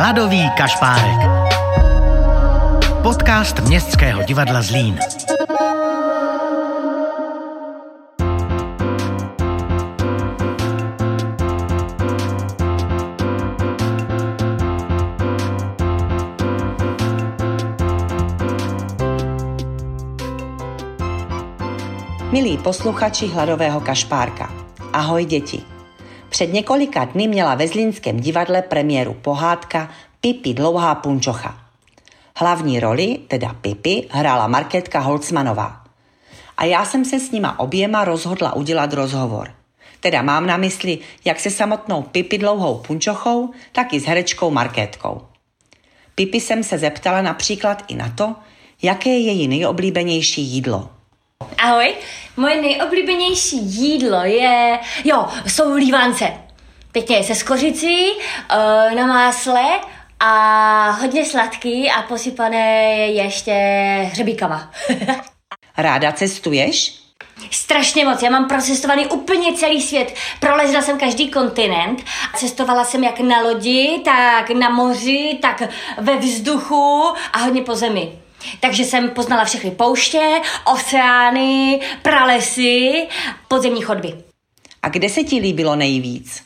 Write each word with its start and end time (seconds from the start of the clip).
Hladový 0.00 0.50
kašpárek. 0.56 1.20
Podcast 3.02 3.60
Městského 3.60 4.22
divadla 4.22 4.62
Zlín. 4.62 4.98
Milí 22.32 22.58
posluchači 22.58 23.26
Hladového 23.26 23.80
kašpárka, 23.80 24.52
ahoj 24.92 25.24
děti. 25.24 25.79
Před 26.30 26.52
několika 26.52 27.04
dny 27.04 27.28
měla 27.28 27.54
ve 27.54 27.68
Zlínském 27.68 28.20
divadle 28.20 28.62
premiéru 28.62 29.14
pohádka 29.14 29.90
Pipi 30.20 30.54
dlouhá 30.54 30.94
punčocha. 30.94 31.58
Hlavní 32.36 32.80
roli, 32.80 33.18
teda 33.28 33.56
Pipi, 33.60 34.08
hrála 34.10 34.46
Marketka 34.46 34.98
Holcmanová. 34.98 35.84
A 36.56 36.64
já 36.64 36.84
jsem 36.84 37.04
se 37.04 37.20
s 37.20 37.30
nima 37.30 37.58
oběma 37.58 38.04
rozhodla 38.04 38.54
udělat 38.54 38.92
rozhovor. 38.92 39.50
Teda 40.00 40.22
mám 40.22 40.46
na 40.46 40.56
mysli 40.56 40.98
jak 41.24 41.40
se 41.40 41.50
samotnou 41.50 42.02
Pipi 42.02 42.38
dlouhou 42.38 42.78
punčochou, 42.78 43.50
tak 43.72 43.92
i 43.92 44.00
s 44.00 44.04
herečkou 44.04 44.50
Markétkou. 44.50 45.20
Pipi 46.14 46.40
jsem 46.40 46.62
se 46.62 46.78
zeptala 46.78 47.22
například 47.22 47.84
i 47.88 47.94
na 47.94 48.08
to, 48.08 48.34
jaké 48.82 49.10
je 49.10 49.18
její 49.18 49.48
nejoblíbenější 49.48 50.42
jídlo– 50.42 50.90
Ahoj, 51.62 51.94
moje 52.36 52.62
nejoblíbenější 52.62 53.56
jídlo 53.56 54.24
je, 54.24 54.78
jo, 55.04 55.28
jsou 55.46 55.74
lívance. 55.74 56.32
Pěkně 56.92 57.24
se 57.24 57.34
skořicí, 57.34 58.10
uh, 58.10 58.94
na 58.94 59.06
másle 59.06 59.62
a 60.20 60.90
hodně 60.90 61.24
sladký 61.24 61.90
a 61.90 62.02
posypané 62.02 62.96
ještě 62.96 63.52
hřebíkama. 64.12 64.70
Ráda 65.76 66.12
cestuješ? 66.12 67.00
Strašně 67.50 68.04
moc, 68.04 68.22
já 68.22 68.30
mám 68.30 68.48
procestovaný 68.48 69.06
úplně 69.06 69.52
celý 69.52 69.82
svět. 69.82 70.14
Prolezla 70.40 70.82
jsem 70.82 70.98
každý 70.98 71.30
kontinent. 71.30 72.04
Cestovala 72.36 72.84
jsem 72.84 73.04
jak 73.04 73.20
na 73.20 73.40
lodi, 73.40 74.00
tak 74.04 74.50
na 74.50 74.70
moři, 74.70 75.38
tak 75.42 75.62
ve 75.98 76.16
vzduchu 76.16 77.04
a 77.32 77.38
hodně 77.38 77.62
po 77.62 77.74
zemi. 77.74 78.12
Takže 78.60 78.84
jsem 78.84 79.10
poznala 79.10 79.44
všechny 79.44 79.70
pouště, 79.70 80.40
oceány, 80.64 81.80
pralesy, 82.02 83.06
podzemní 83.48 83.82
chodby. 83.82 84.14
A 84.82 84.88
kde 84.88 85.08
se 85.08 85.22
ti 85.22 85.36
líbilo 85.36 85.76
nejvíc? 85.76 86.42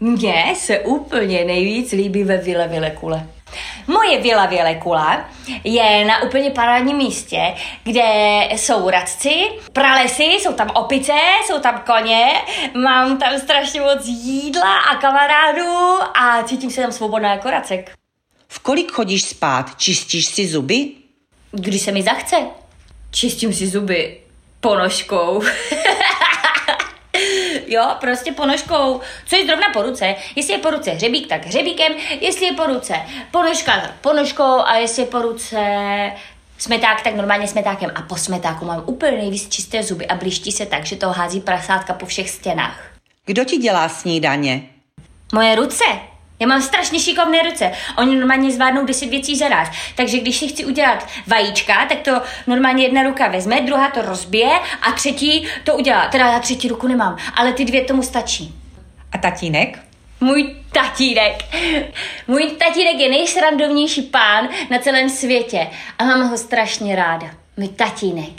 Mně 0.00 0.54
se 0.56 0.78
úplně 0.78 1.44
nejvíc 1.44 1.92
líbí 1.92 2.24
ve 2.24 2.36
Vile 2.36 2.68
Vilekule. 2.68 3.26
Moje 3.86 4.20
vila 4.20 4.46
Vilekula 4.46 5.28
je 5.64 6.04
na 6.04 6.22
úplně 6.22 6.50
parádním 6.50 6.96
místě, 6.96 7.54
kde 7.84 8.02
jsou 8.50 8.90
radci, 8.90 9.34
pralesy, 9.72 10.22
jsou 10.24 10.52
tam 10.52 10.70
opice, 10.74 11.12
jsou 11.46 11.58
tam 11.60 11.82
koně, 11.86 12.26
mám 12.74 13.18
tam 13.18 13.38
strašně 13.38 13.80
moc 13.80 14.06
jídla 14.06 14.78
a 14.78 14.96
kamarádů 14.96 16.02
a 16.14 16.42
cítím 16.42 16.70
se 16.70 16.82
tam 16.82 16.92
svobodná 16.92 17.30
jako 17.30 17.50
racek. 17.50 17.92
V 18.48 18.58
kolik 18.58 18.92
chodíš 18.92 19.22
spát? 19.22 19.76
Čistíš 19.76 20.26
si 20.26 20.48
zuby? 20.48 20.90
Když 21.52 21.82
se 21.82 21.92
mi 21.92 22.02
zachce, 22.02 22.36
čistím 23.10 23.52
si 23.52 23.66
zuby 23.66 24.20
ponožkou. 24.60 25.42
jo, 27.66 27.96
prostě 28.00 28.32
ponožkou. 28.32 29.00
Co 29.26 29.36
je 29.36 29.46
zrovna 29.46 29.66
po 29.72 29.82
ruce? 29.82 30.14
Jestli 30.36 30.52
je 30.52 30.58
po 30.58 30.70
ruce 30.70 30.90
hřebík, 30.90 31.28
tak 31.28 31.46
hřebíkem. 31.46 31.92
Jestli 32.20 32.46
je 32.46 32.52
po 32.52 32.66
ruce 32.66 32.94
ponožka, 33.30 33.80
tak 33.80 33.94
ponožkou. 34.00 34.60
A 34.64 34.76
jestli 34.76 35.02
je 35.02 35.06
po 35.06 35.22
ruce 35.22 35.56
smeták, 36.58 37.02
tak 37.02 37.14
normálně 37.14 37.48
smetákem. 37.48 37.90
A 37.94 38.02
po 38.02 38.16
smetáku 38.16 38.64
mám 38.64 38.82
úplně 38.86 39.12
nejvíc 39.12 39.48
čisté 39.48 39.82
zuby 39.82 40.06
a 40.06 40.14
blíští 40.14 40.52
se 40.52 40.66
tak, 40.66 40.86
že 40.86 40.96
to 40.96 41.08
hází 41.08 41.40
prasátka 41.40 41.94
po 41.94 42.06
všech 42.06 42.30
stěnách. 42.30 42.90
Kdo 43.26 43.44
ti 43.44 43.56
dělá 43.56 43.88
snídaně? 43.88 44.62
Moje 45.32 45.54
ruce. 45.54 45.84
Já 46.40 46.46
mám 46.46 46.62
strašně 46.62 47.00
šikovné 47.00 47.42
ruce. 47.42 47.72
Oni 47.98 48.16
normálně 48.16 48.50
zvládnou 48.50 48.84
10 48.84 49.06
věcí 49.06 49.36
za 49.36 49.48
raz. 49.48 49.68
Takže 49.94 50.18
když 50.18 50.36
si 50.36 50.48
chci 50.48 50.64
udělat 50.64 51.08
vajíčka, 51.26 51.86
tak 51.86 51.98
to 51.98 52.22
normálně 52.46 52.84
jedna 52.84 53.02
ruka 53.02 53.28
vezme, 53.28 53.60
druhá 53.60 53.90
to 53.90 54.02
rozbije 54.02 54.60
a 54.82 54.92
třetí 54.92 55.48
to 55.64 55.76
udělá. 55.76 56.08
Teda 56.08 56.26
já 56.26 56.38
třetí 56.38 56.68
ruku 56.68 56.88
nemám, 56.88 57.16
ale 57.34 57.52
ty 57.52 57.64
dvě 57.64 57.84
tomu 57.84 58.02
stačí. 58.02 58.54
A 59.12 59.18
tatínek? 59.18 59.78
Můj 60.20 60.56
tatínek. 60.72 61.42
Můj 62.28 62.50
tatínek 62.50 62.94
je 62.98 63.08
nejsrandovnější 63.08 64.02
pán 64.02 64.48
na 64.70 64.78
celém 64.78 65.08
světě 65.08 65.66
a 65.98 66.04
mám 66.04 66.28
ho 66.28 66.36
strašně 66.36 66.96
ráda. 66.96 67.26
Můj 67.56 67.68
tatínek 67.68 68.32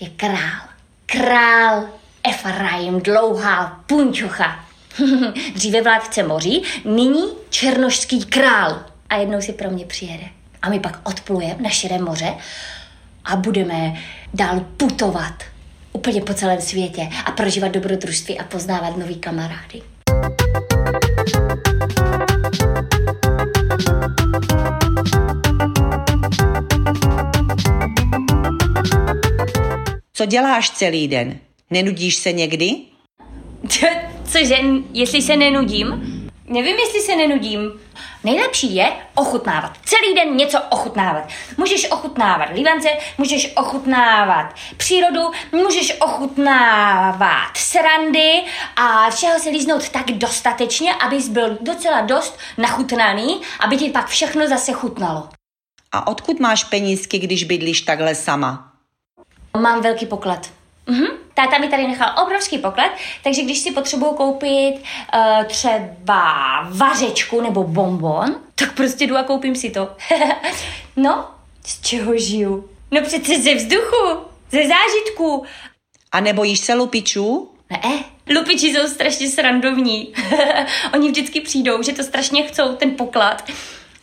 je 0.00 0.08
král. 0.16 0.68
Král 1.06 1.88
Efraim 2.22 3.00
dlouhá 3.00 3.80
punčucha. 3.86 4.67
Dříve 5.54 5.82
vládce 5.82 6.22
moří, 6.22 6.62
nyní 6.84 7.22
černošský 7.50 8.24
král. 8.24 8.84
A 9.08 9.16
jednou 9.16 9.40
si 9.40 9.52
pro 9.52 9.70
mě 9.70 9.84
přijede. 9.84 10.24
A 10.62 10.68
my 10.68 10.80
pak 10.80 11.00
odplujeme 11.04 11.62
na 11.62 11.70
širé 11.70 11.98
moře 11.98 12.34
a 13.24 13.36
budeme 13.36 13.94
dál 14.34 14.60
putovat 14.76 15.34
úplně 15.92 16.20
po 16.20 16.34
celém 16.34 16.60
světě 16.60 17.08
a 17.24 17.30
prožívat 17.30 17.68
dobrodružství 17.68 18.38
a 18.38 18.44
poznávat 18.44 18.96
nový 18.96 19.14
kamarády. 19.14 19.82
Co 30.12 30.26
děláš 30.26 30.70
celý 30.70 31.08
den? 31.08 31.38
Nenudíš 31.70 32.16
se 32.16 32.32
někdy? 32.32 32.76
Cože, 34.32 34.56
jestli 34.92 35.22
se 35.22 35.36
nenudím? 35.36 35.88
Nevím, 36.44 36.76
jestli 36.76 37.00
se 37.00 37.16
nenudím. 37.16 37.80
Nejlepší 38.24 38.74
je 38.74 38.92
ochutnávat. 39.14 39.72
Celý 39.84 40.14
den 40.14 40.36
něco 40.36 40.60
ochutnávat. 40.70 41.28
Můžeš 41.56 41.90
ochutnávat 41.90 42.48
livance, 42.54 42.88
můžeš 43.18 43.52
ochutnávat 43.56 44.54
přírodu, 44.76 45.20
můžeš 45.52 45.96
ochutnávat 46.00 47.56
srandy 47.56 48.42
a 48.76 49.10
všeho 49.10 49.38
se 49.38 49.50
líznout 49.50 49.88
tak 49.88 50.06
dostatečně, 50.06 50.94
abys 50.94 51.28
byl 51.28 51.58
docela 51.60 52.00
dost 52.00 52.38
nachutnaný, 52.58 53.40
aby 53.60 53.76
ti 53.76 53.90
pak 53.90 54.06
všechno 54.08 54.48
zase 54.48 54.72
chutnalo. 54.72 55.28
A 55.92 56.06
odkud 56.06 56.40
máš 56.40 56.64
penízky, 56.64 57.18
když 57.18 57.44
bydlíš 57.44 57.80
takhle 57.80 58.14
sama? 58.14 58.72
Mám 59.60 59.82
velký 59.82 60.06
poklad. 60.06 60.50
Mhm. 60.86 61.06
Táta 61.38 61.58
mi 61.58 61.68
tady 61.68 61.86
nechal 61.86 62.14
obrovský 62.22 62.58
poklad, 62.58 62.90
takže 63.22 63.42
když 63.42 63.58
si 63.58 63.70
potřebuju 63.70 64.12
koupit 64.12 64.74
uh, 64.74 65.44
třeba 65.44 66.68
vařečku 66.70 67.40
nebo 67.40 67.64
bonbon, 67.64 68.36
tak 68.54 68.72
prostě 68.74 69.06
jdu 69.06 69.16
a 69.16 69.22
koupím 69.22 69.54
si 69.54 69.70
to. 69.70 69.96
no, 70.96 71.30
z 71.66 71.80
čeho 71.80 72.18
žiju? 72.18 72.68
No 72.90 73.00
přece 73.02 73.38
ze 73.38 73.54
vzduchu, 73.54 74.18
ze 74.50 74.58
zážitku. 74.58 75.44
A 76.12 76.20
nebojíš 76.20 76.58
se 76.58 76.74
lupičů? 76.74 77.50
Ne, 77.70 78.04
lupiči 78.38 78.66
jsou 78.66 78.88
strašně 78.88 79.28
srandovní. 79.28 80.14
Oni 80.94 81.10
vždycky 81.10 81.40
přijdou, 81.40 81.82
že 81.82 81.92
to 81.92 82.02
strašně 82.02 82.42
chcou, 82.42 82.76
ten 82.76 82.90
poklad. 82.90 83.50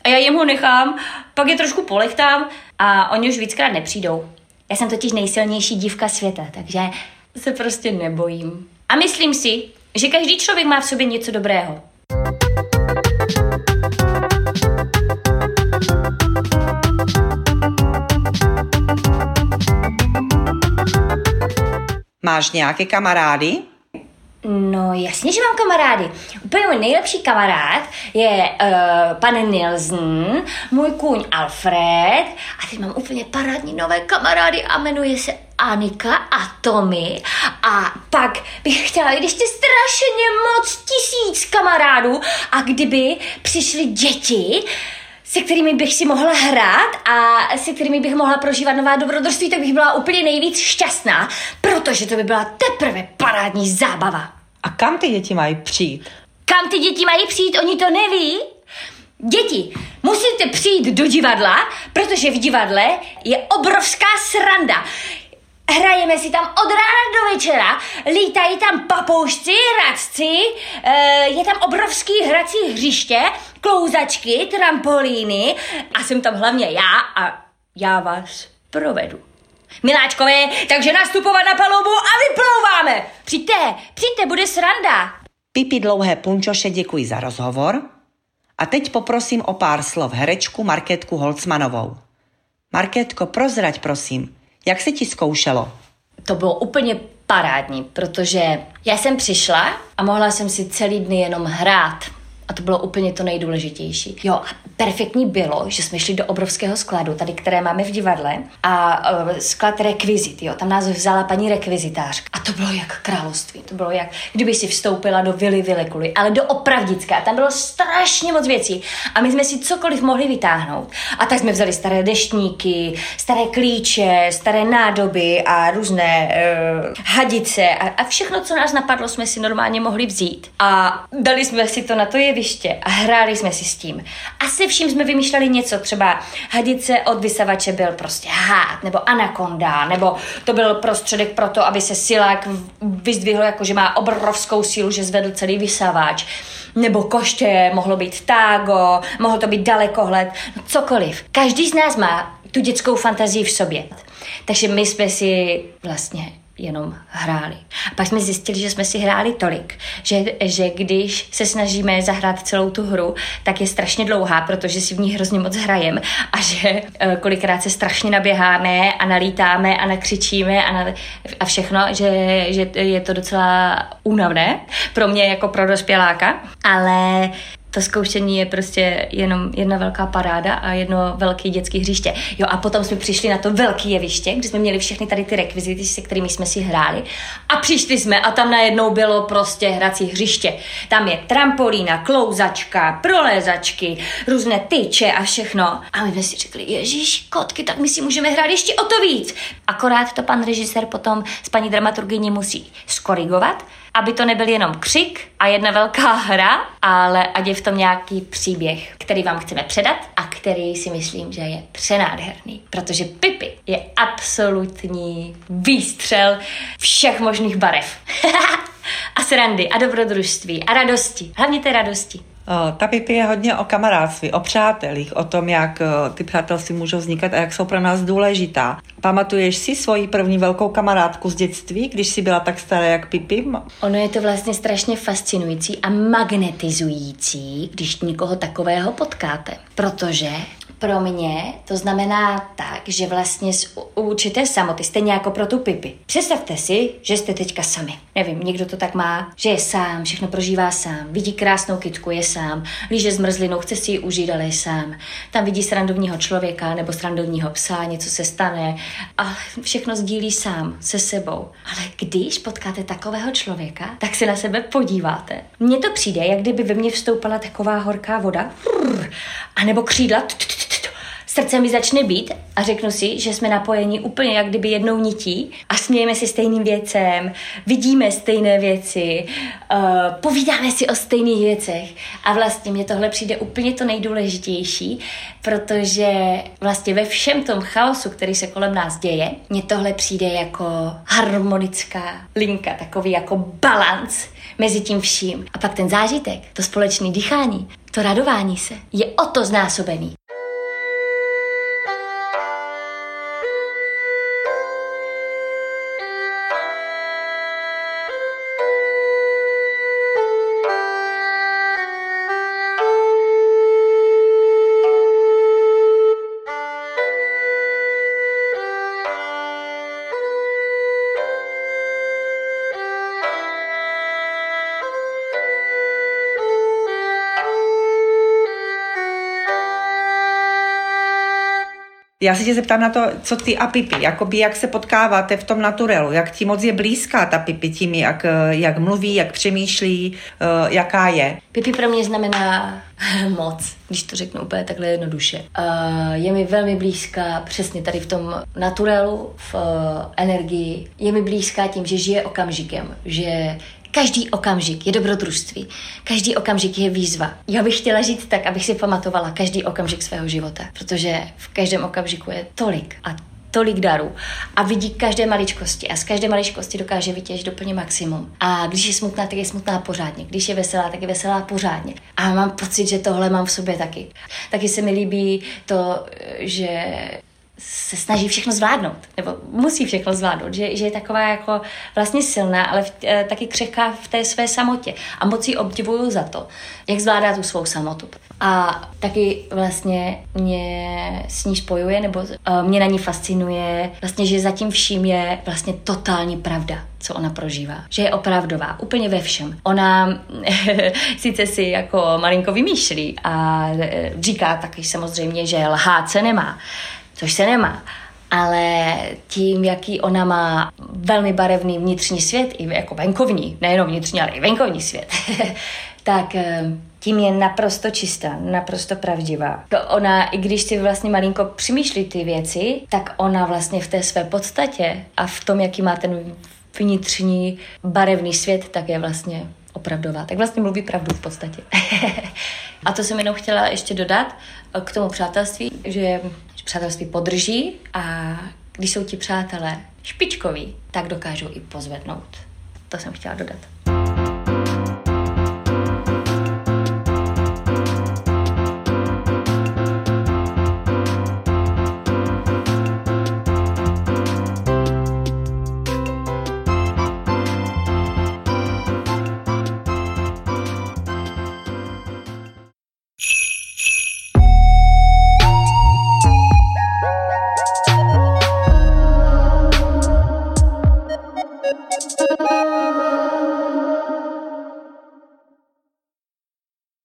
A 0.03 0.09
já 0.09 0.17
jim 0.17 0.33
ho 0.33 0.45
nechám, 0.45 0.99
pak 1.33 1.47
je 1.47 1.57
trošku 1.57 1.81
polechtám 1.83 2.49
a 2.79 3.11
oni 3.11 3.29
už 3.29 3.37
víckrát 3.37 3.73
nepřijdou. 3.73 4.29
Já 4.69 4.75
jsem 4.75 4.89
totiž 4.89 5.11
nejsilnější 5.11 5.75
dívka 5.75 6.09
světa, 6.09 6.47
takže 6.53 6.79
se 7.37 7.51
prostě 7.51 7.91
nebojím. 7.91 8.69
A 8.89 8.95
myslím 8.95 9.33
si, 9.33 9.63
že 9.95 10.07
každý 10.07 10.37
člověk 10.37 10.67
má 10.67 10.79
v 10.79 10.85
sobě 10.85 11.05
něco 11.05 11.31
dobrého. 11.31 11.81
Máš 22.23 22.51
nějaké 22.51 22.85
kamarády? 22.85 23.57
No 24.47 24.93
jasně, 24.93 25.31
že 25.31 25.41
mám 25.41 25.55
kamarády. 25.55 26.11
Úplně 26.43 26.67
můj 26.67 26.79
nejlepší 26.79 27.19
kamarád 27.19 27.83
je 28.13 28.49
uh, 28.61 29.19
pan 29.19 29.51
Nilsen, 29.51 30.43
můj 30.71 30.91
kůň 30.91 31.25
Alfred 31.31 32.25
a 32.63 32.67
teď 32.69 32.79
mám 32.79 32.93
úplně 32.95 33.25
parádní 33.25 33.73
nové 33.73 33.99
kamarády 33.99 34.63
a 34.63 34.77
jmenuje 34.77 35.17
se 35.17 35.44
Anika 35.57 36.15
a 36.15 36.51
Tommy 36.61 37.21
a 37.63 37.93
pak 38.09 38.37
bych 38.63 38.89
chtěla 38.89 39.11
i 39.11 39.23
ještě 39.23 39.43
strašně 39.47 40.25
moc 40.47 40.85
tisíc 40.85 41.45
kamarádů 41.49 42.21
a 42.51 42.61
kdyby 42.61 43.17
přišly 43.41 43.85
děti, 43.85 44.63
se 45.23 45.41
kterými 45.41 45.73
bych 45.73 45.93
si 45.93 46.05
mohla 46.05 46.33
hrát 46.33 46.95
a 47.09 47.47
se 47.57 47.73
kterými 47.73 47.99
bych 47.99 48.15
mohla 48.15 48.37
prožívat 48.37 48.73
nová 48.73 48.95
dobrodružství, 48.95 49.49
tak 49.49 49.59
bych 49.59 49.73
byla 49.73 49.93
úplně 49.93 50.23
nejvíc 50.23 50.59
šťastná, 50.59 51.29
protože 51.61 52.07
to 52.07 52.15
by 52.15 52.23
byla 52.23 52.45
teprve 52.45 53.07
parádní 53.17 53.69
zábava. 53.69 54.33
A 54.63 54.69
kam 54.69 54.97
ty 54.97 55.09
děti 55.09 55.33
mají 55.33 55.55
přijít? 55.55 56.09
Kam 56.45 56.69
ty 56.69 56.79
děti 56.79 57.05
mají 57.05 57.27
přijít, 57.27 57.57
oni 57.59 57.75
to 57.75 57.89
neví? 57.89 58.39
Děti, 59.17 59.73
musíte 60.03 60.47
přijít 60.51 60.85
do 60.85 61.07
divadla, 61.07 61.55
protože 61.93 62.31
v 62.31 62.39
divadle 62.39 62.99
je 63.23 63.37
obrovská 63.37 64.05
sranda. 64.25 64.85
Hrajeme 65.71 66.17
si 66.17 66.29
tam 66.29 66.45
od 66.45 66.69
rána 66.69 67.03
do 67.15 67.33
večera, 67.33 67.79
lítají 68.05 68.57
tam 68.57 68.87
papoušci, 68.87 69.51
radci, 69.87 70.37
eh, 70.83 71.27
je 71.27 71.45
tam 71.45 71.57
obrovský 71.61 72.13
hrací 72.27 72.57
hřiště, 72.71 73.19
klouzačky, 73.61 74.47
trampolíny 74.51 75.55
a 75.93 76.03
jsem 76.03 76.21
tam 76.21 76.35
hlavně 76.35 76.71
já 76.71 76.99
a 77.15 77.45
já 77.75 77.99
vás 77.99 78.47
provedu. 78.69 79.19
Miláčkové, 79.83 80.47
takže 80.69 80.93
nastupovat 80.93 81.45
na 81.45 81.55
palubu 81.55 81.89
a 81.89 82.13
vyplouváme. 82.29 83.07
Přijďte, 83.25 83.75
přijďte, 83.93 84.25
bude 84.25 84.47
sranda. 84.47 85.13
Pipi 85.51 85.79
dlouhé 85.79 86.15
punčoše 86.15 86.69
děkuji 86.69 87.05
za 87.05 87.19
rozhovor 87.19 87.81
a 88.57 88.65
teď 88.65 88.91
poprosím 88.91 89.41
o 89.45 89.53
pár 89.53 89.83
slov 89.83 90.13
herečku 90.13 90.63
Marketku 90.63 91.17
Holcmanovou. 91.17 91.97
Marketko, 92.73 93.25
prozrať 93.25 93.79
prosím, 93.79 94.35
jak 94.65 94.81
se 94.81 94.91
ti 94.91 95.05
zkoušelo? 95.05 95.71
To 96.23 96.35
bylo 96.35 96.53
úplně 96.55 96.95
parádní, 97.27 97.83
protože 97.83 98.59
já 98.85 98.97
jsem 98.97 99.17
přišla 99.17 99.73
a 99.97 100.03
mohla 100.03 100.31
jsem 100.31 100.49
si 100.49 100.65
celý 100.65 100.99
dny 100.99 101.19
jenom 101.19 101.45
hrát. 101.45 102.05
A 102.47 102.53
to 102.53 102.63
bylo 102.63 102.79
úplně 102.79 103.13
to 103.13 103.23
nejdůležitější. 103.23 104.15
Jo, 104.23 104.33
a 104.33 104.45
perfektní 104.77 105.25
bylo, 105.25 105.65
že 105.67 105.83
jsme 105.83 105.99
šli 105.99 106.13
do 106.13 106.25
obrovského 106.25 106.77
skladu, 106.77 107.13
tady, 107.13 107.33
které 107.33 107.61
máme 107.61 107.83
v 107.83 107.91
divadle, 107.91 108.37
a 108.63 109.11
uh, 109.11 109.37
sklad 109.37 109.79
rekvizit, 109.79 110.43
jo, 110.43 110.53
tam 110.53 110.69
nás 110.69 110.87
vzala 110.87 111.23
paní 111.23 111.49
rekvizitářka. 111.49 112.29
A 112.33 112.39
to 112.39 112.51
bylo 112.51 112.71
jak 112.71 113.01
království, 113.01 113.61
to 113.61 113.75
bylo 113.75 113.91
jak, 113.91 114.07
kdyby 114.33 114.53
si 114.53 114.67
vstoupila 114.67 115.21
do 115.21 115.33
Vily 115.33 115.61
Vilekuly, 115.61 116.13
ale 116.13 116.31
do 116.31 116.43
opravdická, 116.43 117.21
tam 117.21 117.35
bylo 117.35 117.51
strašně 117.51 118.33
moc 118.33 118.47
věcí. 118.47 118.81
A 119.15 119.21
my 119.21 119.31
jsme 119.31 119.43
si 119.43 119.59
cokoliv 119.59 120.01
mohli 120.01 120.27
vytáhnout. 120.27 120.91
A 121.19 121.25
tak 121.25 121.39
jsme 121.39 121.51
vzali 121.51 121.73
staré 121.73 122.03
deštníky, 122.03 122.93
staré 123.17 123.45
klíče, 123.53 124.27
staré 124.31 124.65
nádoby 124.65 125.41
a 125.45 125.71
různé 125.71 126.29
uh, 126.29 126.93
hadice 127.05 127.69
a, 127.69 127.87
a 127.87 128.03
všechno, 128.03 128.41
co 128.41 128.55
nás 128.55 128.73
napadlo, 128.73 129.07
jsme 129.07 129.27
si 129.27 129.39
normálně 129.39 129.81
mohli 129.81 130.05
vzít. 130.05 130.51
A 130.59 131.03
dali 131.21 131.45
jsme 131.45 131.67
si 131.67 131.83
to 131.83 131.95
na 131.95 132.05
to 132.05 132.17
jeviště 132.35 132.77
a 132.83 132.89
hráli 132.89 133.35
jsme 133.35 133.51
si 133.51 133.65
s 133.65 133.75
tím. 133.75 134.03
A 134.39 134.47
se 134.47 134.67
vším 134.67 134.89
jsme 134.89 135.03
vymýšleli 135.03 135.49
něco, 135.49 135.79
třeba 135.79 136.19
hadice 136.49 136.93
od 137.01 137.21
vysavače 137.21 137.71
byl 137.71 137.87
prostě 137.87 138.29
hád, 138.29 138.83
nebo 138.83 139.09
anakonda, 139.09 139.85
nebo 139.85 140.15
to 140.43 140.53
byl 140.53 140.75
prostředek 140.75 141.31
pro 141.31 141.49
to, 141.49 141.65
aby 141.65 141.81
se 141.81 141.95
silák 141.95 142.47
vyzdvihl, 142.81 143.41
jako 143.41 143.63
že 143.63 143.73
má 143.73 143.97
obrovskou 143.97 144.63
sílu, 144.63 144.91
že 144.91 145.03
zvedl 145.03 145.31
celý 145.31 145.57
vysavač 145.57 146.25
nebo 146.75 147.03
koště, 147.03 147.71
mohlo 147.73 147.97
být 147.97 148.21
tágo, 148.21 149.01
mohlo 149.19 149.37
to 149.37 149.47
být 149.47 149.61
dalekohled, 149.61 150.29
no 150.55 150.63
cokoliv. 150.67 151.23
Každý 151.31 151.69
z 151.69 151.73
nás 151.73 151.97
má 151.97 152.39
tu 152.51 152.59
dětskou 152.59 152.95
fantazii 152.95 153.43
v 153.43 153.51
sobě. 153.51 153.83
Takže 154.45 154.67
my 154.67 154.85
jsme 154.85 155.09
si 155.09 155.61
vlastně 155.83 156.33
jenom 156.57 156.95
hráli. 157.07 157.55
A 157.91 157.95
pak 157.95 158.07
jsme 158.07 158.19
zjistili, 158.19 158.59
že 158.59 158.69
jsme 158.69 158.85
si 158.85 158.97
hráli 158.97 159.33
tolik, 159.33 159.77
že, 160.03 160.23
že 160.43 160.69
když 160.69 161.27
se 161.31 161.45
snažíme 161.45 162.01
zahrát 162.01 162.47
celou 162.47 162.69
tu 162.69 162.83
hru, 162.87 163.15
tak 163.43 163.61
je 163.61 163.67
strašně 163.67 164.05
dlouhá, 164.05 164.41
protože 164.41 164.81
si 164.81 164.95
v 164.95 164.99
ní 164.99 165.13
hrozně 165.13 165.39
moc 165.39 165.55
hrajem 165.55 166.01
a 166.31 166.41
že 166.41 166.71
uh, 166.71 167.15
kolikrát 167.15 167.63
se 167.63 167.69
strašně 167.69 168.11
naběháme 168.11 168.93
a 168.93 169.05
nalítáme 169.05 169.77
a 169.77 169.85
nakřičíme 169.85 170.65
a, 170.65 170.73
na, 170.73 170.85
a 171.39 171.45
všechno, 171.45 171.79
že, 171.91 172.45
že 172.49 172.69
je 172.73 173.01
to 173.01 173.13
docela 173.13 173.83
únavné 174.03 174.59
pro 174.93 175.07
mě 175.07 175.25
jako 175.25 175.47
pro 175.47 175.67
dospěláka, 175.67 176.43
ale 176.63 177.29
to 177.75 177.81
zkoušení 177.81 178.37
je 178.37 178.45
prostě 178.45 179.07
jenom 179.11 179.51
jedna 179.55 179.77
velká 179.77 180.05
paráda 180.05 180.53
a 180.53 180.71
jedno 180.71 180.97
velký 181.15 181.49
dětský 181.49 181.79
hřiště. 181.79 182.13
Jo 182.37 182.47
a 182.49 182.57
potom 182.57 182.83
jsme 182.83 182.97
přišli 182.97 183.29
na 183.29 183.37
to 183.37 183.53
velké 183.53 183.89
jeviště, 183.89 184.33
kde 184.33 184.49
jsme 184.49 184.59
měli 184.59 184.79
všechny 184.79 185.07
tady 185.07 185.25
ty 185.25 185.35
rekvizity, 185.35 185.85
se 185.85 186.01
kterými 186.01 186.29
jsme 186.29 186.45
si 186.45 186.59
hráli 186.59 187.03
a 187.49 187.57
přišli 187.57 187.97
jsme 187.97 188.19
a 188.19 188.31
tam 188.31 188.51
najednou 188.51 188.91
bylo 188.91 189.21
prostě 189.21 189.69
hrací 189.69 190.05
hřiště. 190.05 190.53
Tam 190.89 191.07
je 191.07 191.19
trampolína, 191.27 191.97
klouzačka, 191.97 192.99
prolézačky, 193.03 193.97
různé 194.27 194.59
tyče 194.59 195.11
a 195.11 195.23
všechno. 195.23 195.81
A 195.93 196.05
my 196.05 196.11
jsme 196.11 196.23
si 196.23 196.35
řekli, 196.35 196.63
ježíš, 196.63 197.27
kotky, 197.29 197.63
tak 197.63 197.77
my 197.77 197.89
si 197.89 198.01
můžeme 198.01 198.29
hrát 198.29 198.49
ještě 198.49 198.73
o 198.73 198.85
to 198.85 199.01
víc. 199.01 199.35
Akorát 199.67 200.13
to 200.13 200.23
pan 200.23 200.45
režisér 200.45 200.85
potom 200.85 201.23
s 201.43 201.49
paní 201.49 201.69
dramaturgyní 201.69 202.31
musí 202.31 202.71
skorigovat, 202.87 203.65
aby 203.95 204.13
to 204.13 204.25
nebyl 204.25 204.49
jenom 204.49 204.73
křik 204.79 205.27
a 205.39 205.47
jedna 205.47 205.71
velká 205.71 206.13
hra, 206.13 206.65
ale 206.81 207.27
ať 207.27 207.47
je 207.47 207.53
v 207.53 207.61
tom 207.61 207.77
nějaký 207.77 208.21
příběh, 208.21 208.95
který 208.97 209.23
vám 209.23 209.39
chceme 209.39 209.63
předat 209.63 209.97
a 210.15 210.23
který 210.23 210.75
si 210.75 210.89
myslím, 210.89 211.31
že 211.31 211.41
je 211.41 211.63
přenádherný. 211.71 212.61
Protože 212.69 213.05
Pipi 213.05 213.51
je 213.67 213.81
absolutní 213.95 215.35
výstřel 215.49 216.37
všech 216.79 217.19
možných 217.19 217.55
barev. 217.55 217.97
a 219.15 219.23
srandy 219.23 219.69
a 219.69 219.77
dobrodružství 219.77 220.63
a 220.63 220.73
radosti. 220.73 221.31
Hlavně 221.37 221.59
té 221.59 221.73
radosti. 221.73 222.34
Ta 222.77 222.87
Pipi 222.87 223.13
je 223.13 223.23
hodně 223.23 223.55
o 223.57 223.63
kamarádství, 223.63 224.31
o 224.31 224.39
přátelích, 224.39 225.17
o 225.17 225.23
tom, 225.23 225.49
jak 225.49 225.81
ty 226.13 226.23
přátelství 226.23 226.75
můžou 226.75 226.97
vznikat 226.97 227.33
a 227.33 227.35
jak 227.35 227.53
jsou 227.53 227.65
pro 227.65 227.79
nás 227.79 228.01
důležitá. 228.01 228.79
Pamatuješ 229.01 229.57
si 229.57 229.75
svoji 229.75 230.07
první 230.07 230.37
velkou 230.37 230.69
kamarádku 230.69 231.29
z 231.29 231.35
dětství, 231.35 231.89
když 231.89 232.07
jsi 232.07 232.21
byla 232.21 232.39
tak 232.39 232.59
stará 232.59 232.85
jak 232.85 233.09
Pipi? 233.09 233.45
Ono 233.81 233.95
je 233.95 234.09
to 234.09 234.21
vlastně 234.21 234.53
strašně 234.53 234.97
fascinující 234.97 235.77
a 235.77 235.89
magnetizující, 235.89 237.69
když 237.73 237.99
někoho 238.01 238.35
takového 238.35 238.91
potkáte. 238.91 239.53
Protože 239.75 240.29
pro 240.79 240.99
mě 240.99 241.53
to 241.67 241.77
znamená 241.77 242.51
tak, 242.55 242.81
že 242.87 243.07
vlastně 243.07 243.53
z 243.53 243.77
určité 243.95 244.45
samoty, 244.45 244.83
stejně 244.83 245.13
jako 245.13 245.31
pro 245.31 245.45
tu 245.45 245.59
Pipi. 245.59 245.95
Představte 246.05 246.57
si, 246.57 246.91
že 247.01 247.17
jste 247.17 247.33
teďka 247.33 247.63
sami. 247.63 247.93
Nevím, 248.15 248.39
někdo 248.39 248.65
to 248.65 248.77
tak 248.77 248.93
má, 248.93 249.33
že 249.35 249.49
je 249.49 249.57
sám, 249.57 250.03
všechno 250.03 250.27
prožívá 250.27 250.71
sám, 250.71 251.07
vidí 251.09 251.33
krásnou 251.33 251.77
kytku, 251.77 252.11
je 252.11 252.23
sám, 252.23 252.63
líže 252.91 253.11
zmrzlinu, 253.11 253.59
chce 253.59 253.75
si 253.75 253.91
ji 253.91 253.99
užít, 253.99 254.29
ale 254.29 254.43
je 254.43 254.51
sám. 254.51 254.95
Tam 255.31 255.45
vidí 255.45 255.63
srandovního 255.63 256.17
člověka 256.17 256.75
nebo 256.75 256.93
srandovního 256.93 257.49
psa, 257.49 257.83
něco 257.83 258.09
se 258.09 258.25
stane 258.25 258.75
a 259.17 259.33
všechno 259.61 259.95
sdílí 259.95 260.31
sám, 260.31 260.77
se 260.79 260.99
sebou. 260.99 261.49
Ale 261.65 261.81
když 261.99 262.37
potkáte 262.37 262.83
takového 262.83 263.31
člověka, 263.31 263.95
tak 263.97 264.15
se 264.15 264.25
na 264.25 264.35
sebe 264.35 264.61
podíváte. 264.61 265.41
Mně 265.59 265.77
to 265.77 265.91
přijde, 265.93 266.25
jak 266.25 266.39
kdyby 266.39 266.63
ve 266.63 266.73
mně 266.73 266.91
vstoupala 266.91 267.39
taková 267.39 267.77
horká 267.77 268.19
voda, 268.19 268.51
a 269.55 269.63
nebo 269.63 269.83
křídla, 269.83 270.23
srdce 271.35 271.59
mi 271.59 271.69
začne 271.69 272.03
být 272.03 272.31
a 272.55 272.63
řeknu 272.63 272.91
si, 272.91 273.19
že 273.19 273.33
jsme 273.33 273.49
napojeni 273.49 273.99
úplně 273.99 274.37
jak 274.37 274.49
kdyby 274.49 274.69
jednou 274.69 274.97
nití 274.97 275.51
a 275.69 275.75
smějeme 275.75 276.15
si 276.15 276.27
stejným 276.27 276.63
věcem, 276.63 277.31
vidíme 277.67 278.11
stejné 278.11 278.59
věci, 278.59 279.25
uh, 279.73 279.79
povídáme 280.19 280.71
si 280.71 280.87
o 280.87 280.95
stejných 280.95 281.39
věcech 281.39 281.89
a 282.23 282.33
vlastně 282.33 282.71
mě 282.71 282.85
tohle 282.85 283.09
přijde 283.09 283.37
úplně 283.37 283.73
to 283.73 283.85
nejdůležitější, 283.85 284.99
protože 285.41 286.13
vlastně 286.61 286.93
ve 286.93 287.05
všem 287.05 287.43
tom 287.43 287.61
chaosu, 287.61 288.09
který 288.09 288.35
se 288.35 288.47
kolem 288.47 288.75
nás 288.75 288.99
děje, 288.99 289.31
mně 289.49 289.63
tohle 289.63 289.93
přijde 289.93 290.27
jako 290.27 290.65
harmonická 291.05 292.27
linka, 292.35 292.73
takový 292.79 293.11
jako 293.11 293.53
balans 293.61 294.27
mezi 294.57 294.81
tím 294.81 295.01
vším. 295.01 295.45
A 295.53 295.57
pak 295.57 295.73
ten 295.73 295.89
zážitek, 295.89 296.39
to 296.53 296.63
společné 296.63 297.11
dýchání, 297.11 297.67
to 297.91 298.01
radování 298.01 298.57
se 298.57 298.73
je 298.93 299.05
o 299.05 299.25
to 299.25 299.45
znásobený. 299.45 300.15
Já 332.25 332.35
se 332.35 332.43
tě 332.43 332.53
zeptám 332.53 332.79
na 332.79 332.89
to, 332.89 333.01
co 333.23 333.35
ty 333.35 333.57
a 333.57 333.67
Pipi, 333.67 333.95
jakoby 333.99 334.37
jak 334.37 334.55
se 334.55 334.67
potkáváte 334.67 335.37
v 335.37 335.43
tom 335.43 335.61
naturelu, 335.61 336.11
jak 336.11 336.31
ti 336.31 336.45
moc 336.45 336.63
je 336.63 336.73
blízká 336.73 337.25
ta 337.25 337.39
Pipi 337.39 337.69
tím, 337.69 337.93
jak, 337.93 338.25
jak 338.49 338.77
mluví, 338.77 339.15
jak 339.15 339.31
přemýšlí, 339.31 340.13
eh, 340.13 340.45
jaká 340.73 341.07
je. 341.07 341.37
Pipi 341.51 341.71
pro 341.71 341.89
mě 341.89 342.03
znamená 342.03 342.81
moc, 343.29 343.75
když 343.87 344.03
to 344.03 344.15
řeknu 344.15 344.41
úplně 344.41 344.63
takhle 344.63 344.87
jednoduše. 344.87 345.43
Je 346.13 346.31
mi 346.31 346.45
velmi 346.45 346.75
blízká 346.75 347.41
přesně 347.45 347.81
tady 347.81 347.99
v 347.99 348.05
tom 348.05 348.43
naturelu, 348.55 349.33
v 349.35 349.55
eh, 349.55 350.23
energii. 350.23 350.87
Je 350.99 351.11
mi 351.11 351.21
blízká 351.21 351.67
tím, 351.67 351.85
že 351.85 351.97
žije 351.97 352.23
okamžikem, 352.23 352.95
že 353.05 353.57
každý 353.95 354.29
okamžik 354.29 354.87
je 354.87 354.91
dobrodružství, 354.91 355.67
každý 356.03 356.35
okamžik 356.35 356.77
je 356.77 356.89
výzva. 356.89 357.33
Já 357.47 357.63
bych 357.63 357.77
chtěla 357.77 358.01
žít 358.01 358.29
tak, 358.29 358.45
abych 358.45 358.65
si 358.65 358.75
pamatovala 358.75 359.31
každý 359.31 359.63
okamžik 359.63 360.03
svého 360.03 360.27
života, 360.27 360.63
protože 360.79 361.21
v 361.37 361.47
každém 361.47 361.83
okamžiku 361.83 362.31
je 362.31 362.45
tolik 362.55 362.95
a 363.03 363.15
tolik 363.51 363.79
darů 363.79 364.11
a 364.55 364.63
vidí 364.63 364.89
každé 364.89 365.25
maličkosti 365.25 365.87
a 365.87 365.95
z 365.95 366.03
každé 366.03 366.29
maličkosti 366.29 366.77
dokáže 366.77 367.13
vytěžit 367.13 367.47
úplně 367.47 367.73
maximum. 367.73 368.35
A 368.39 368.67
když 368.67 368.87
je 368.87 368.93
smutná, 368.93 369.27
tak 369.27 369.33
je 369.33 369.45
smutná 369.45 369.79
pořádně. 369.79 370.25
Když 370.25 370.49
je 370.49 370.55
veselá, 370.55 370.89
tak 370.89 371.01
je 371.01 371.07
veselá 371.07 371.41
pořádně. 371.41 371.93
A 372.17 372.33
mám 372.33 372.51
pocit, 372.51 372.87
že 372.87 372.99
tohle 372.99 373.29
mám 373.29 373.45
v 373.45 373.51
sobě 373.51 373.77
taky. 373.77 374.07
Taky 374.51 374.69
se 374.69 374.81
mi 374.81 374.91
líbí 374.91 375.41
to, 375.65 376.05
že 376.39 376.69
se 377.57 377.95
snaží 377.95 378.27
všechno 378.27 378.53
zvládnout, 378.53 378.97
nebo 379.17 379.35
musí 379.51 379.85
všechno 379.85 380.13
zvládnout, 380.13 380.53
že, 380.53 380.75
že 380.75 380.85
je 380.85 380.91
taková 380.91 381.21
jako 381.21 381.61
vlastně 381.95 382.21
silná, 382.21 382.63
ale 382.63 382.83
v, 382.83 382.93
e, 383.03 383.23
taky 383.23 383.47
křehká 383.47 383.91
v 383.91 384.07
té 384.07 384.25
své 384.25 384.47
samotě. 384.47 384.93
A 385.19 385.25
moc 385.25 385.47
ji 385.47 385.57
obdivuju 385.57 386.11
za 386.11 386.23
to, 386.23 386.47
jak 386.87 386.99
zvládá 386.99 387.35
tu 387.35 387.43
svou 387.43 387.65
samotu. 387.65 388.07
A 388.39 388.81
taky 388.99 389.45
vlastně 389.51 390.23
mě 390.33 391.25
s 391.27 391.45
ní 391.45 391.55
spojuje, 391.55 392.01
nebo 392.01 392.19
uh, 392.19 392.27
mě 392.61 392.79
na 392.79 392.85
ní 392.85 392.97
fascinuje, 392.97 393.91
vlastně, 394.01 394.25
že 394.25 394.39
zatím 394.39 394.71
vším 394.71 395.05
je 395.05 395.39
vlastně 395.45 395.73
totální 395.73 396.37
pravda, 396.37 396.75
co 396.99 397.13
ona 397.13 397.29
prožívá. 397.29 397.75
Že 397.89 398.01
je 398.01 398.13
opravdová, 398.13 398.79
úplně 398.79 399.09
ve 399.09 399.21
všem. 399.21 399.57
Ona 399.63 400.19
sice 401.17 401.47
si 401.47 401.63
jako 401.63 402.17
malinko 402.21 402.51
vymýšlí 402.53 403.15
a 403.23 403.69
říká 404.19 404.57
taky 404.57 404.83
samozřejmě, 404.83 405.45
že 405.45 405.67
lhát 405.67 406.09
se 406.09 406.21
nemá, 406.21 406.57
což 407.15 407.33
se 407.33 407.45
nemá. 407.45 407.83
Ale 408.31 408.95
tím, 409.27 409.63
jaký 409.63 410.01
ona 410.01 410.25
má 410.25 410.71
velmi 410.89 411.33
barevný 411.33 411.77
vnitřní 411.77 412.21
svět, 412.21 412.53
i 412.57 412.73
jako 412.73 412.95
venkovní, 412.95 413.57
nejenom 413.61 413.87
vnitřní, 413.87 414.21
ale 414.21 414.31
i 414.31 414.39
venkovní 414.39 414.81
svět, 414.81 415.07
tak 416.03 416.35
eh, 416.35 416.63
tím 416.99 417.19
je 417.19 417.31
naprosto 417.31 417.89
čistá, 417.89 418.37
naprosto 418.39 418.95
pravdivá. 418.95 419.63
Ona, 419.89 420.29
i 420.29 420.37
když 420.37 420.61
si 420.61 420.79
vlastně 420.79 421.09
malinko 421.09 421.45
přemýšlí 421.45 422.05
ty 422.05 422.23
věci, 422.23 422.81
tak 422.89 423.13
ona 423.17 423.45
vlastně 423.45 423.81
v 423.81 423.87
té 423.87 424.03
své 424.03 424.23
podstatě 424.23 425.05
a 425.17 425.27
v 425.27 425.43
tom, 425.43 425.59
jaký 425.59 425.81
má 425.81 425.95
ten 425.95 426.33
vnitřní 426.79 427.57
barevný 427.83 428.33
svět, 428.33 428.69
tak 428.69 428.89
je 428.89 428.99
vlastně 428.99 429.43
opravdová. 429.73 430.25
Tak 430.25 430.37
vlastně 430.37 430.61
mluví 430.61 430.81
pravdu 430.81 431.15
v 431.15 431.21
podstatě. 431.21 431.61
a 432.85 432.91
to 432.91 433.03
jsem 433.03 433.19
jenom 433.19 433.35
chtěla 433.35 433.67
ještě 433.67 433.93
dodat 433.93 434.35
eh, 434.73 434.81
k 434.81 434.91
tomu 434.91 435.09
přátelství, 435.09 435.71
že 435.85 436.21
přátelství 436.65 437.05
podrží 437.05 437.73
a 437.93 438.35
když 438.71 438.91
jsou 438.91 439.03
ti 439.03 439.17
přátelé 439.17 439.81
špičkoví, 440.03 440.75
tak 440.91 441.07
dokážou 441.07 441.47
i 441.53 441.59
pozvednout. 441.59 442.37
To 442.89 442.97
jsem 442.97 443.13
chtěla 443.13 443.35
dodat. 443.35 443.74